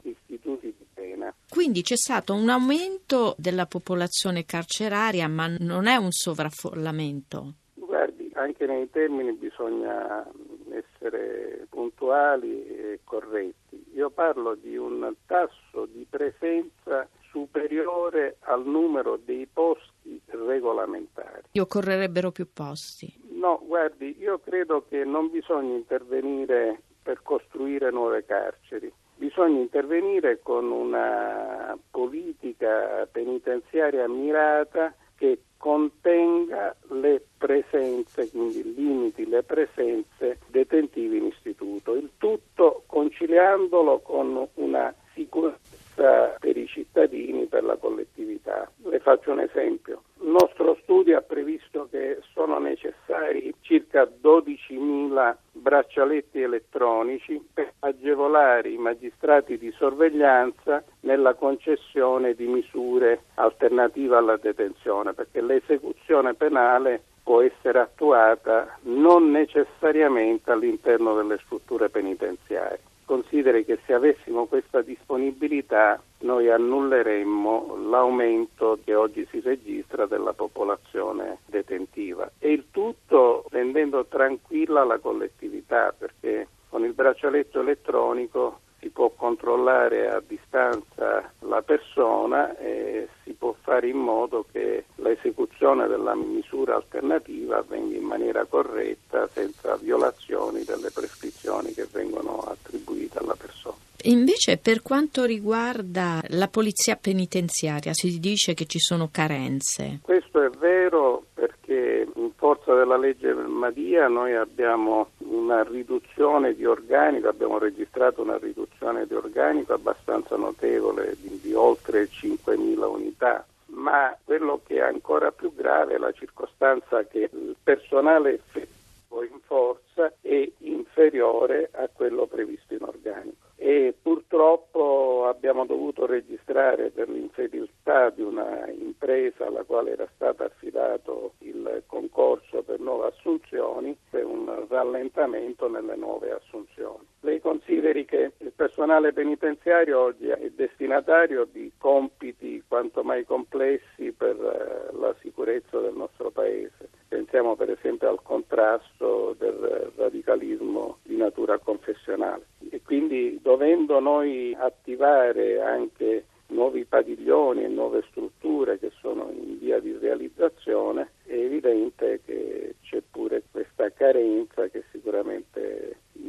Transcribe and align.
uh, 0.05 0.09
istituti 0.09 0.73
di 0.79 0.87
pena. 0.95 1.35
Quindi 1.53 1.83
c'è 1.83 1.97
stato 1.97 2.33
un 2.33 2.49
aumento 2.49 3.35
della 3.37 3.67
popolazione 3.67 4.47
carceraria, 4.47 5.29
ma 5.29 5.55
non 5.59 5.87
è 5.87 5.97
un 5.97 6.11
sovraffollamento? 6.11 7.57
Guardi, 7.75 8.31
anche 8.33 8.65
nei 8.65 8.89
termini 8.89 9.35
bisogna 9.35 10.27
essere 10.71 11.67
puntuali 11.69 12.67
e 12.67 13.01
corretti. 13.05 13.85
Io 13.93 14.09
parlo 14.09 14.55
di 14.55 14.79
un 14.79 15.13
tasso 15.27 15.85
di 15.93 16.07
presenza 16.09 17.07
superiore 17.31 18.39
al 18.45 18.65
numero 18.65 19.21
dei 19.23 19.47
posti 19.47 20.23
regolamentari. 20.29 21.43
Io 21.51 21.65
occorrerebbero 21.65 22.31
più 22.31 22.51
posti. 22.51 23.15
No, 23.29 23.61
guardi, 23.67 24.17
io 24.19 24.39
credo 24.39 24.87
che 24.89 25.05
non 25.05 25.31
bisogna 25.31 25.75
intervenire 25.75 26.81
per 27.03 27.21
costruire 27.23 27.91
nuove 27.91 28.25
carceri. 28.25 28.91
Bisogna 29.23 29.61
intervenire 29.61 30.41
con 30.43 30.73
una 30.73 31.79
politica 31.93 33.09
penitenziaria 33.09 34.09
mirata 34.09 34.93
che 35.15 35.43
contenga 35.57 36.75
le 36.89 37.25
presenze, 37.39 38.29
quindi 38.31 38.75
limiti 38.75 39.29
le 39.29 39.45
presenze 39.45 40.41
detentive 40.49 41.19
in 41.19 41.27
istituto, 41.27 41.95
il 41.95 42.11
tutto 42.19 42.83
conciliandolo 42.87 44.01
con 44.01 44.49
una 44.55 44.93
sicurezza 45.15 46.35
per 46.41 46.57
i 46.57 46.67
cittadini, 46.67 47.47
per 47.47 47.63
la 47.63 47.77
collettività. 47.77 48.69
Le 48.83 48.99
faccio 48.99 49.31
un 49.31 49.39
esempio. 49.39 50.03
Il 50.21 50.31
nostro 50.31 50.77
studio 50.83 51.17
ha 51.17 51.23
previsto 51.23 51.87
che 51.89 52.19
sono 52.33 52.59
necessari 52.59 53.55
circa 53.61 54.03
12.000 54.03 55.37
braccialetti 55.63 56.43
elettronici 56.43 57.41
per 57.55 57.73
agevolare 57.79 58.69
i 58.69 58.77
magistrati 58.77 59.57
di 59.57 59.73
sorveglianza 59.73 60.83
nella 61.01 61.35
concessione 61.35 62.35
di 62.35 62.47
misure 62.49 63.23
alternative 63.35 64.17
alla 64.17 64.37
detenzione, 64.37 65.15
perché 65.15 65.41
l'esecuzione 65.41 66.35
penale 66.35 67.03
può 67.23 67.41
essere 67.41 67.79
attuata 67.79 68.77
non 68.83 69.31
necessariamente 69.31 70.51
all'interno 70.51 71.15
delle 71.15 71.39
strutture 71.45 71.89
penitenziarie. 71.89 72.81
Consideri 73.13 73.67
che 73.67 73.79
se 73.85 73.93
avessimo 73.93 74.47
questa 74.47 74.81
disponibilità 74.81 76.03
noi 76.21 76.49
annulleremmo 76.49 77.77
l'aumento 77.91 78.79
che 78.83 78.95
oggi 78.95 79.29
si 79.31 79.41
registra 79.41 80.07
della 80.07 80.33
popolazione 80.33 81.41
detentiva. 81.45 82.31
E 82.39 82.53
il 82.53 82.65
tutto 82.71 83.45
rendendo 83.51 84.07
tranquilla 84.07 84.85
la 84.85 84.97
collettività 84.97 85.93
perché 85.93 86.49
con 86.71 86.87
il 86.87 86.95
braccialetto 86.95 87.61
elettronico 87.61 88.61
si 88.83 88.89
può 88.89 89.11
controllare 89.11 90.11
a 90.11 90.21
distanza 90.27 91.33
la 91.41 91.63
persona 91.63 92.57
e 92.59 93.09
si 93.23 93.33
può 93.33 93.55
fare 93.61 93.89
in 93.89 93.97
modo 93.97 94.45
che 94.51 94.87
l'esecuzione 94.97 95.87
della 95.87 96.17
misura 96.17 96.75
alternativa 96.75 97.59
avvenga 97.59 97.97
in 97.97 98.03
maniera 98.03 98.45
corretta 98.45 99.29
senza 99.29 99.77
violazioni 99.77 100.65
delle 100.65 100.91
prescrizioni 100.91 101.73
che 101.73 101.87
vengono 101.93 102.41
attribuite 102.41 103.19
alla 103.19 103.37
persona. 103.37 103.77
Invece 104.13 104.59
per 104.59 104.83
quanto 104.83 105.25
riguarda 105.25 106.21
la 106.29 106.47
polizia 106.47 106.97
penitenziaria 106.97 107.95
si 107.95 108.21
dice 108.21 108.53
che 108.53 108.67
ci 108.67 108.79
sono 108.79 109.09
carenze. 109.11 110.01
Questo 110.03 110.43
è 110.43 110.51
vero 110.51 111.25
perché 111.33 112.07
in 112.15 112.31
forza 112.37 112.75
della 112.75 112.99
legge 112.99 113.33
Madia 113.33 114.09
noi 114.09 114.35
abbiamo 114.35 115.13
una 115.21 115.63
riduzione 115.63 116.55
di 116.55 116.67
organico, 116.67 117.29
abbiamo 117.29 117.57
registrato 117.57 118.21
una 118.21 118.37
riduzione 118.37 119.07
di 119.07 119.15
organico 119.15 119.73
abbastanza 119.73 120.37
notevole 120.37 121.17
di, 121.19 121.41
di 121.41 121.55
oltre 121.55 122.05
5.000 122.05 122.85
unità 122.85 123.47
ma 123.75 124.15
quello 124.23 124.61
che 124.67 124.77
è 124.77 124.81
ancora 124.81 125.33
più 125.33 125.55
grave 125.55 125.95
è 125.95 125.99
la 125.99 126.13
circostanza 126.13 127.07
che 127.07 127.31
il 127.33 127.57
personale 127.63 128.35
effettivo 128.35 129.23
in 129.23 129.41
forza 129.47 130.13
è 130.21 130.51
inferiore 130.59 131.71
a 131.73 131.89
quello 131.91 132.27
previsto 132.27 132.75
in 132.75 132.83
organico 132.83 133.42
e 133.73 133.95
purtroppo 134.03 135.27
abbiamo 135.27 135.65
dovuto 135.65 136.05
registrare 136.05 136.91
per 136.91 137.09
l'infedeltà 137.09 138.11
di 138.11 138.21
una 138.21 138.69
impresa 138.69 139.47
alla 139.47 139.63
quale 139.63 139.93
era 139.93 140.07
stato 140.15 140.45
affidato 140.45 141.33
il 141.39 141.83
concorso 141.87 142.63
per 142.63 142.81
nuove 142.81 143.07
assunzioni 143.07 143.97
un 144.11 144.67
rallentamento 144.69 145.69
nelle 145.69 145.97
nuove 145.97 146.33
assunzioni. 146.33 147.07
Lei 147.21 147.41
consideri 147.41 148.05
che 148.05 148.33
il 148.37 148.53
personale 148.55 149.13
penitenziario 149.13 150.01
oggi 150.01 150.29
è 150.29 150.51
destinatario 150.55 151.47
di 151.51 151.73
compiti 151.79 152.63
quanto 152.67 153.03
mai 153.03 153.25
complessi 153.25 154.13
per 154.13 154.37
eh, 154.37 154.97
la 154.99 155.15
sicurezza 155.21 155.79
del 155.79 155.95
nostro 155.95 156.31
Paese. 156.31 156.91
Pensiamo 157.09 157.57
per 157.57 157.71
esempio 157.71 158.09
al 158.09 158.23
contrasto 158.23 159.35
del 159.39 159.93
radicalismo 159.97 160.99
di 161.03 161.17
natura 161.17 161.59
confessionale 161.59 162.47
quindi 162.85 163.39
dovendo 163.43 164.01
noi 164.01 164.55
attivare 164.59 165.61
anche 165.61 166.25
nuovi 166.49 166.85
padiglioni 166.85 167.65
e 167.65 167.69
nuove 167.69 168.05
strutture 168.11 168.79
che 168.79 168.91
sono 169.01 169.31
in 169.33 169.59
via 169.59 169.81
di 169.81 169.97
realizzazione, 169.99 171.13
è 171.25 171.35
evidente 171.35 172.21
che 172.25 172.75
c'è 172.83 173.03
pure 173.11 173.43
questa 173.51 173.91
carenza 173.91 174.69
che 174.69 174.85
sicuramente 174.93 175.52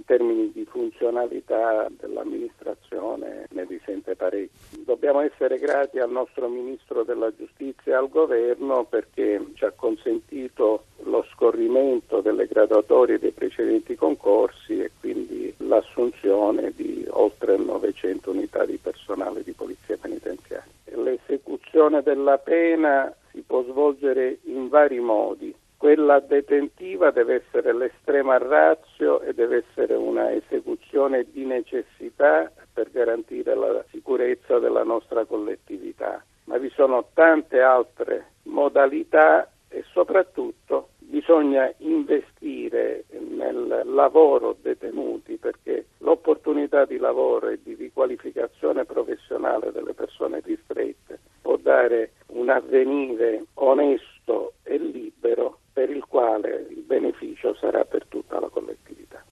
in 0.03 0.05
termini 0.05 0.51
di 0.51 0.65
funzionalità 0.65 1.87
dell'amministrazione 1.97 3.47
ne 3.51 3.65
risente 3.65 4.15
parecchio. 4.15 4.83
Dobbiamo 4.83 5.21
essere 5.21 5.57
grati 5.59 5.99
al 5.99 6.11
nostro 6.11 6.49
Ministro 6.49 7.03
della 7.03 7.31
Giustizia 7.35 7.93
e 7.93 7.95
al 7.95 8.09
Governo 8.09 8.83
perché 8.83 9.41
ci 9.53 9.63
ha 9.63 9.71
consentito 9.71 10.85
lo 11.03 11.25
scorrimento 11.31 12.19
delle 12.19 12.47
graduatorie 12.47 13.17
dei 13.17 13.31
precedenti 13.31 13.95
concorsi 13.95 14.81
e 14.81 14.91
quindi 14.99 15.53
l'assunzione 15.57 16.73
di 16.75 17.05
oltre 17.09 17.55
900 17.55 18.31
unità 18.31 18.65
di 18.65 18.77
personale 18.77 19.43
di 19.43 19.53
polizia 19.53 19.97
penitenziaria. 19.97 20.71
L'esecuzione 20.95 22.01
della 22.01 22.37
pena 22.37 23.13
si 23.31 23.41
può 23.41 23.63
svolgere 23.63 24.39
in 24.43 24.67
vari 24.67 24.99
modi. 24.99 25.55
Quella 25.83 26.21
detentiva 26.21 27.11
deve 27.11 27.43
essere 27.43 27.73
l'estrema 27.73 28.37
razio 28.37 29.19
e 29.19 29.33
deve 29.33 29.65
essere 29.67 29.95
una 29.95 30.31
esecuzione 30.31 31.25
di 31.29 31.43
necessità 31.43 32.49
per 32.71 32.89
garantire 32.89 33.53
la 33.53 33.83
sicurezza 33.91 34.59
della 34.59 34.85
nostra 34.85 35.25
collettività. 35.25 36.23
Ma 36.45 36.57
vi 36.57 36.69
sono 36.69 37.09
tante 37.13 37.59
altre 37.59 38.27
modalità 38.43 39.51
e 39.67 39.83
soprattutto 39.91 40.91
bisogna 40.99 41.69
investire 41.79 43.03
nel 43.19 43.81
lavoro 43.83 44.55
detenuti 44.61 45.35
perché 45.35 45.87
l'opportunità 45.97 46.85
di 46.85 46.95
lavoro 46.95 47.49
e 47.49 47.59
di 47.61 47.73
riqualificazione 47.73 48.85
professionale 48.85 49.73
delle 49.73 49.93
persone 49.93 50.39
ristrette 50.45 51.19
può 51.41 51.57
dare 51.57 52.11
un 52.27 52.47
avvenire 52.47 53.47
onesto 53.55 54.02